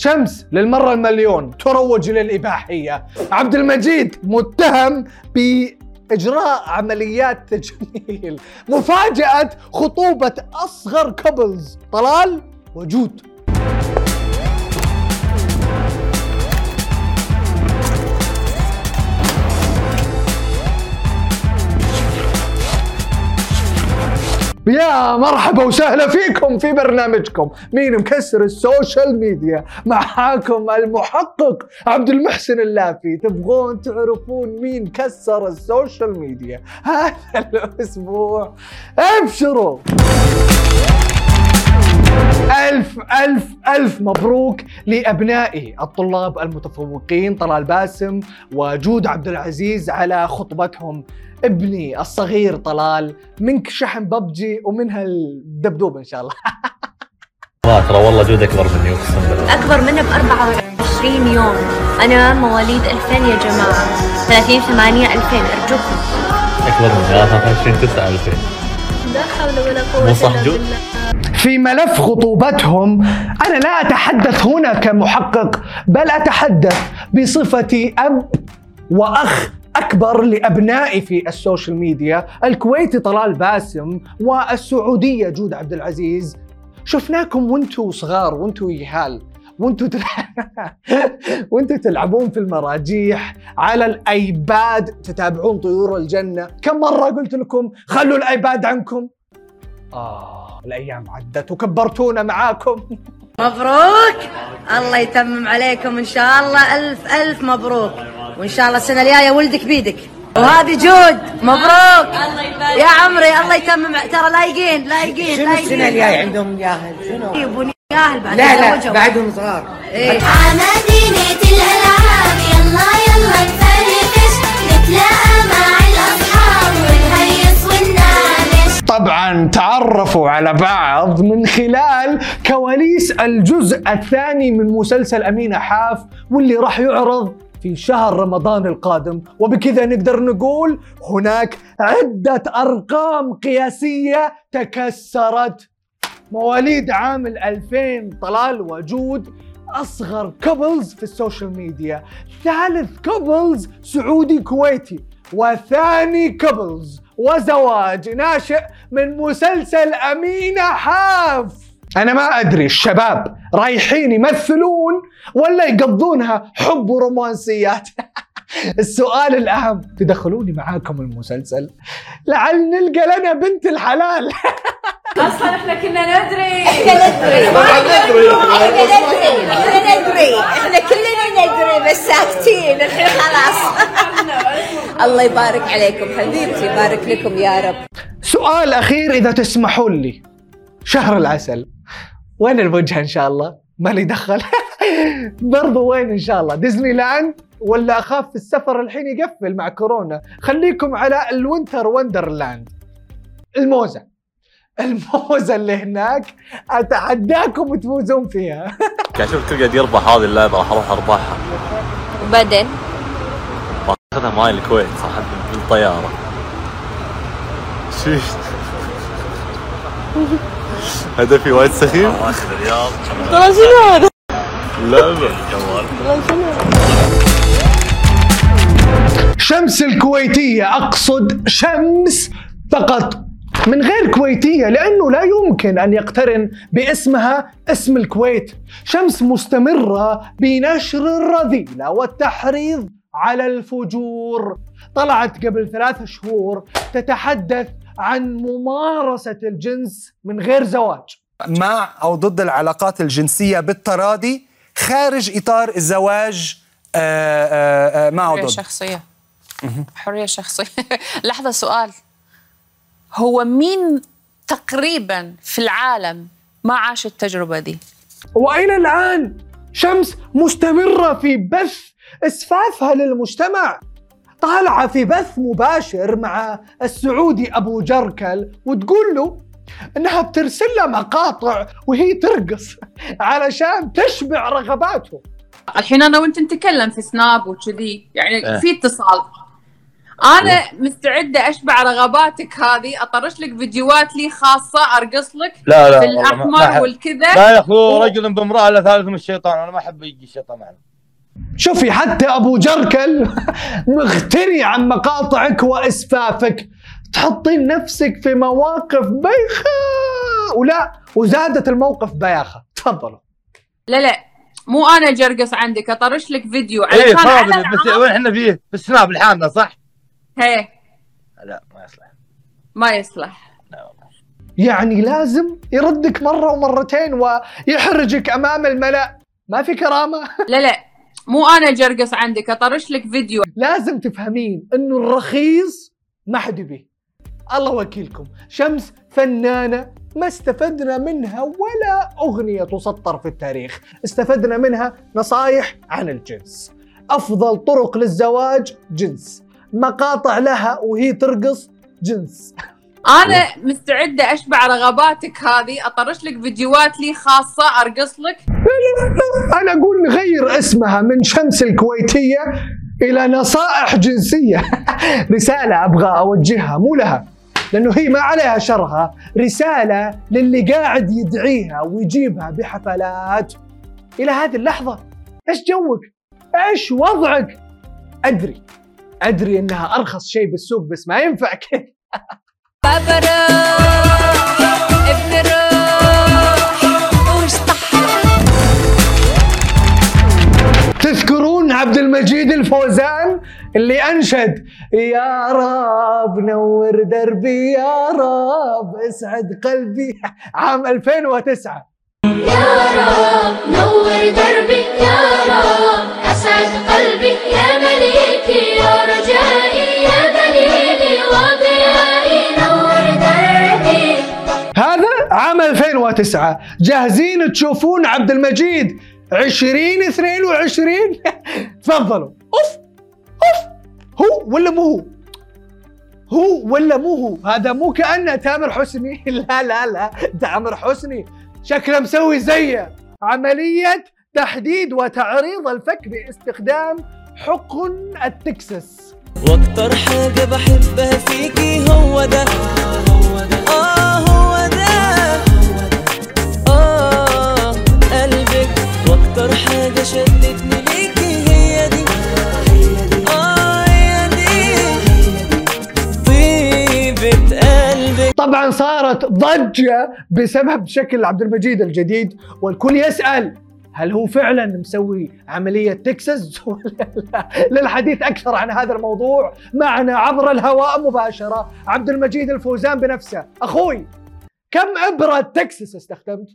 [0.00, 1.56] شمس للمرة المليون.
[1.56, 8.40] تروج للإباحية عبد المجيد متهم بإجراء عمليات تجميل.
[8.68, 12.40] مفاجأة خطوبة أصغر couples طلال
[12.74, 13.22] وجود.
[24.70, 27.50] يا مرحبا وسهلا فيكم في برنامجكم.
[27.72, 33.16] مين مكسر ال social media؟ معاكم المحقق عبد المحسن اللافي.
[33.16, 38.54] تبغون تعرفون مين كسر ال social media؟ هذا الأسبوع.
[38.98, 39.78] ابشروا!
[42.68, 48.20] ألف ألف ألف مبروك لأبنائي الطلاب المتفوقين طلال باسم
[48.54, 51.04] وجود عبد العزيز على خطبتهم.
[51.44, 56.32] ابني الصغير طلال منك شحن ببجي ومنها الدبدوب إن شاء الله.
[57.66, 59.54] ما ترى والله جود أكبر مني أقسم بالله.
[59.54, 61.54] أكبر منه ب 24 يوم.
[62.04, 63.86] أنا مواليد 2000 يا جماعة.
[64.28, 65.96] 30 8 2000 أرجوكم.
[66.66, 67.04] أكبر مني.
[67.08, 68.32] 23 9 2000
[69.14, 70.60] لا حول ولا قوة مو صح جود؟
[71.40, 73.02] في ملف خطوبتهم.
[73.46, 78.30] أنا لا أتحدث هنا كمحقق بل أتحدث بصفتي أب
[78.90, 86.36] وأخ أكبر لأبنائي في ال social media الكويتي طلال باسم والسعودية جود عبد العزيز.
[86.84, 89.22] شفناكم وانتوا صغار وانتوا يهال
[89.58, 90.00] وانتوا تل...
[91.50, 96.48] وانتوا تلعبون في المراجيح على الأيباد تتابعون طيور الجنة.
[96.62, 99.08] كم مرة قلت لكم خلوا الأيباد عنكم؟
[99.94, 100.60] آه.
[100.66, 102.82] الأيام عدت وكبرتونا معاكم.
[103.40, 104.18] مبروك.
[104.76, 105.98] الله يتمم عليكم.
[105.98, 107.92] إن شاء الله ألف ألف مبروك.
[108.38, 109.96] وإن شاء الله السنة الجاية ولدك بيدك.
[110.36, 111.18] وهذه جود.
[111.42, 112.14] مبروك.
[112.76, 113.96] يا عمري الله يتمم.
[114.12, 115.64] ترى لايقين لايقين شنو لايقين.
[115.64, 118.36] السنة الجاية عندهم ياهل شنو؟ يبون ياهل بعد.
[118.36, 118.92] لا لا.
[118.92, 119.64] بعدهم صغار.
[119.92, 120.20] إيه.
[120.60, 123.69] مدينة الألعاب يلا يلا
[128.98, 136.80] طبعا تعرفوا على بعض من خلال كواليس الجزء الثاني من مسلسل أمينة حاف واللي راح
[136.80, 139.22] يعرض في شهر رمضان القادم.
[139.38, 140.80] وبكذا نقدر نقول
[141.10, 145.68] هناك عدة أرقام قياسية تكسرت.
[146.32, 149.28] مواليد عام 2000 طلال وجود
[149.74, 152.02] أصغر couples في ال social media.
[152.44, 155.00] ثالث couples سعودي كويتي
[155.32, 158.60] وثاني كابلز وزواج ناشئ
[158.92, 161.52] من مسلسل أمينة حاف.
[161.96, 165.02] أنا ما أدري الشباب رايحين يمثلون
[165.34, 167.88] ولا يقضونها حب ورومانسيات
[168.78, 171.70] السؤال الأهم تدخلوني معاكم المسلسل.
[172.26, 174.32] لعل نلقى لنا بنت الحلال.
[175.18, 176.62] أصلا إحنا كنا ندري.
[176.62, 177.48] إحنا ندري.
[180.40, 182.76] إحنا كلنا ندري بس ساكتين.
[182.80, 183.80] الحين خلاص.
[185.04, 187.99] الله يبارك عليكم حبيبتي يبارك لكم يا رب.
[188.40, 190.22] سؤال أخير إذا تسمحون لي.
[190.84, 191.66] شهر العسل.
[192.38, 194.42] وين الوجهة إن شاء الله؟ مالي دخل.
[195.54, 200.96] برضو وين إن شاء الله؟ ديزني لاند ولا أخاف السفر الحين يقفل مع كورونا؟ خليكم
[200.96, 202.68] على ال Winter Wonderland
[203.56, 204.02] الموزة.
[204.80, 206.24] الموزة اللي هناك
[206.70, 208.76] أتحداكم تفوزون فيها.
[209.16, 211.36] قاعد أشوف الكل قاعد يربح هذه اللعبة راح أروح أربحها.
[212.28, 212.66] وبعدين؟
[213.86, 215.22] باخذها معي الكويت صراحة
[215.52, 216.19] بالطياره
[221.18, 222.10] هدفي وايد سخيف.
[222.52, 222.90] الرياض
[223.30, 224.08] ترى شنو هذا؟
[224.84, 225.30] لعبه
[229.38, 232.30] شمس الكويتية أقصد شمس
[232.72, 233.24] فقط
[233.66, 238.52] من غير كويتية لأنه لا يمكن أن يقترن باسمها اسم الكويت.
[238.84, 244.58] شمس مستمرة بنشر الرذيلة والتحريض على الفجور.
[244.94, 246.64] طلعت قبل ثلاثة شهور
[246.94, 247.68] تتحدث
[247.98, 251.20] عن ممارسة الجنس من غير زواج.
[251.46, 254.46] مع أو ضد العلاقات الجنسية بالتراضي
[254.76, 256.60] خارج إطار الزواج
[256.94, 256.98] آه،
[257.46, 259.02] آه، آه، مع حرية وضد شخصية.
[259.94, 260.84] حرية شخصية.
[261.24, 261.90] لحظة سؤال.
[263.14, 264.02] هو مين
[264.48, 266.28] تقريبا في العالم
[266.64, 267.78] ما عاش التجربة دي؟
[268.34, 269.38] وإلى الآن
[269.72, 271.78] شمس مستمرة في بث
[272.26, 273.80] إسفافها للمجتمع.
[274.42, 279.36] طالعه في بث مباشر مع السعودي أبو جركل وتقول له
[279.96, 282.76] إنها بترسل له مقاطع وهي ترقص
[283.20, 285.20] علشان تشبع رغباته.
[285.76, 288.58] الحين أنا وأنت نتكلم في سناب وكذي يعني إيه.
[288.58, 289.22] في اتصال.
[290.24, 296.06] أنا مستعدة أشبع رغباتك هذه أطرش لك فيديوهات لي خاصة أرقص لك لا لا في
[296.06, 296.82] الأحمر.
[296.82, 297.34] والكذا.
[297.34, 300.89] لا يا اخو رجل بامراه لا ثالث من الشيطان أنا ما أحب يجي الشيطان معنا.
[301.60, 303.28] شوفي حتى أبو جركل
[303.96, 306.68] مغتني عن مقاطعك وإسفافك.
[307.12, 309.64] تحطين نفسك في مواقف بايخه
[310.56, 312.64] ولا وزادت الموقف بياخة.
[312.74, 313.18] تفضلوا.
[313.88, 314.16] لا لا.
[314.66, 316.84] مو أنا جرقص عندك أطرش لك فيديو.
[316.84, 319.76] إيه علشان فاضل على بس وين إحنا فيه في السناب لحالنا صح؟
[320.38, 320.68] هي.
[321.44, 322.12] لا ما يصلح.
[322.74, 323.50] ما يصلح.
[324.58, 329.18] يعني لازم يردك مرة ومرتين ويحرجك أمام الملأ.
[329.48, 330.20] ما في كرامة.
[330.48, 330.89] لا لا.
[331.30, 333.42] مو أنا جرقص عندك أطرش لك فيديو.
[333.56, 335.92] لازم تفهمين إنه الرخيص
[336.26, 336.86] ما حد يبيه.
[337.54, 338.24] الله وكيلكم.
[338.48, 343.80] شمس فنانة ما استفدنا منها ولا أغنية تسطر في التاريخ.
[344.04, 346.72] استفدنا منها نصايح عن الجنس.
[347.10, 349.42] أفضل طرق للزواج جنس.
[349.72, 351.70] مقاطع لها وهي ترقص
[352.02, 352.54] جنس.
[353.08, 358.49] أنا مستعدة أشبع رغباتك هذه أطرش لك فيديوهات لي خاصة أرقص لك.
[359.62, 362.38] أنا أقول نغير اسمها من شمس الكويتية
[363.02, 364.62] إلى نصائح جنسية
[365.34, 367.26] رسالة أبغى أوجهها مو لها
[367.72, 373.54] لأنه هي ما عليها شرها رسالة للي قاعد يدعيها ويجيبها بحفلات
[374.20, 374.98] إلى هذه اللحظة
[375.48, 376.00] إيش جوك؟
[376.70, 377.58] إيش وضعك؟
[378.24, 378.62] أدري
[379.22, 381.84] أدري إنها أرخص شيء بالسوق بس ما ينفع كذا
[392.50, 393.40] المجيد الفوزان
[393.76, 394.64] اللي أنشد.
[394.92, 400.20] يا رب نور دربي يا رب اسعد قلبي.
[400.54, 401.90] عام 2009
[402.26, 402.66] يا
[402.96, 407.28] رب نور دربي يا رب أسعد قلبي.
[407.28, 412.40] يا مليكي يا رجائي يا دليلي وضيائي.
[412.58, 414.16] نور دربي.
[414.76, 419.00] هذا عام 2009 جاهزين تشوفون عبد المجيد.
[419.32, 420.92] 2022
[421.82, 422.30] تفضلوا.
[422.54, 422.78] أوف
[423.42, 423.66] أوف.
[424.20, 425.04] هو ولا مو هو؟
[426.32, 429.24] هو ولا مو هو؟ هذا مو كانه تامر حسني.
[429.48, 430.10] لا لا لا.
[430.40, 431.24] تامر حسني
[431.62, 432.92] شكله مسوي زيه.
[433.22, 434.04] عملية
[434.34, 436.96] تحديد وتعريض الفك باستخدام
[437.36, 439.14] حقن التكساس.
[439.36, 440.69] وأكتر حاجة بحبها
[459.10, 463.54] صارت ضجة بسبب شكل عبد المجيد الجديد والكل يسأل
[463.92, 466.82] هل هو فعلا مسوي عملية تكساس؟ ولا
[467.32, 469.54] لا؟ للحديث أكثر عن هذا الموضوع.
[469.74, 473.44] معنا عبر الهواء مباشرة عبد المجيد الفوزان بنفسه.
[473.62, 474.06] أخوي
[474.70, 476.48] كم إبرة تكساس استخدمت؟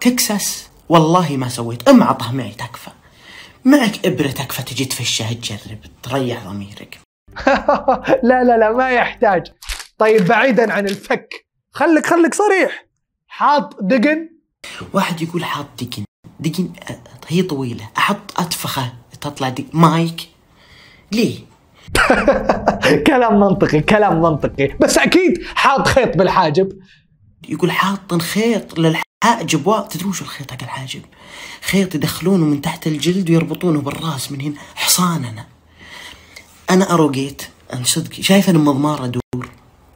[0.00, 1.88] تكساس؟ والله ما سويت.
[1.88, 2.90] أم عطها معي تكفى.
[3.64, 6.98] معك ابره تكفى تجي تفشها تجرب تريح ضميرك.
[8.28, 9.52] لا لا لا ما يحتاج.
[9.98, 11.45] طيب بعيدا عن الفك.
[11.76, 12.86] خليك خليك صريح.
[13.28, 14.28] حاط دقن.
[14.92, 16.04] واحد يقول حاط دقن.
[16.40, 16.68] دقن
[17.28, 17.88] هي طويلة.
[17.98, 20.28] أحط اتفخه تطلع دق مايك.
[21.12, 21.38] ليه؟
[23.06, 24.66] كلام منطقي كلام منطقي.
[24.80, 26.72] بس أكيد حاط خيط بالحاجب.
[27.48, 29.66] يقول حاط خيط للحاجب.
[29.66, 31.02] وا تدرون شو الخيط حق الحاجب؟
[31.62, 34.56] خيط يدخلونه من تحت الجلد ويربطونه بالرأس من هنا.
[34.74, 35.46] حصان أنا.
[36.70, 37.42] أنا أروقيت.
[37.72, 38.12] أنا صدق.
[38.20, 39.50] شايف أنا مضمار ادور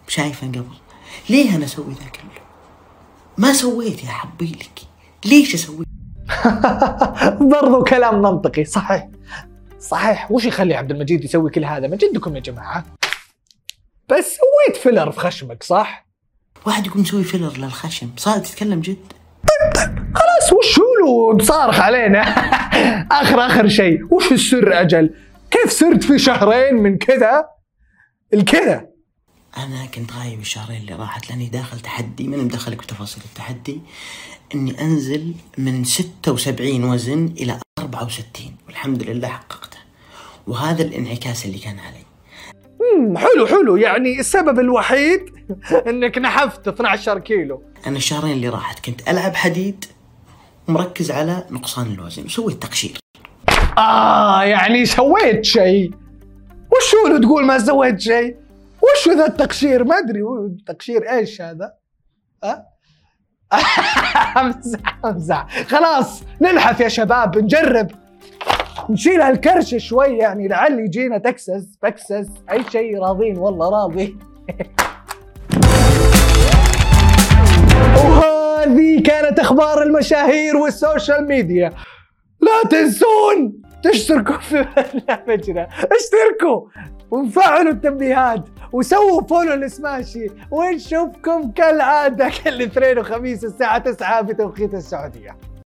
[0.08, 0.89] شايفه قبل.
[1.30, 2.42] ليه أنا أسوي ذا كله؟
[3.38, 4.80] ما سويت يا حبي لك.
[5.24, 5.84] ليش أسوي؟
[7.52, 9.08] برضو كلام منطقي صحيح.
[9.80, 10.30] صحيح.
[10.30, 12.84] وش يخلي عبد المجيد يسوي كل هذا؟ من جدكم يا جماعة.
[14.08, 16.06] بس سويت filler في خشمك صح؟
[16.66, 18.10] واحد يقول مسوي filler للخشم.
[18.16, 19.12] صار تتكلم جد؟
[20.14, 22.22] خلاص وش هو له؟ صارخ علينا.
[23.22, 24.14] آخر آخر شيء.
[24.14, 25.14] وش السر أجل؟
[25.50, 27.44] كيف صرت في شهرين من كذا؟
[28.34, 28.89] الكذا.
[29.56, 33.80] أنا كنت غايب الشهرين اللي راحت لأني داخل تحدي من مدخلك بتفاصيل التحدي
[34.54, 39.78] إني أنزل من 76 وزن إلى 64 والحمد لله حققته.
[40.46, 42.04] وهذا الانعكاس اللي كان علي.
[42.98, 45.20] مم، حلو حلو يعني السبب الوحيد
[45.88, 47.62] إنك نحفت 12 كيلو.
[47.86, 49.84] أنا الشهرين اللي راحت كنت ألعب حديد
[50.68, 52.98] ومركز على نقصان الوزن وسويت تقشير.
[53.78, 55.90] آه يعني سويت شيء.
[56.72, 58.36] وش هو اللي تقول ما سويت شيء؟
[58.82, 60.22] وش ذا التقشير؟ ما أدري
[60.66, 61.72] تقشير إيش هذا؟
[62.44, 62.66] ها؟
[64.40, 65.62] أمزح أمزح.
[65.62, 67.90] خلاص ننحف يا شباب نجرب.
[68.90, 74.16] نشيل هالكرش شوي يعني لعل يجينا تكسس تكسس أي شيء راضين والله راضي.
[78.04, 81.72] وهذه كانت أخبار المشاهير وال social media.
[82.40, 85.68] لا تنسون تشتركوا في برنامجنا.
[85.72, 86.68] اشتركوا.
[87.10, 95.36] وفعلوا التنبيهات وسووا follow لسماشي ونشوفكم كالعادة كل اثنين وخميس الساعة 9 بتوقيت السعودية.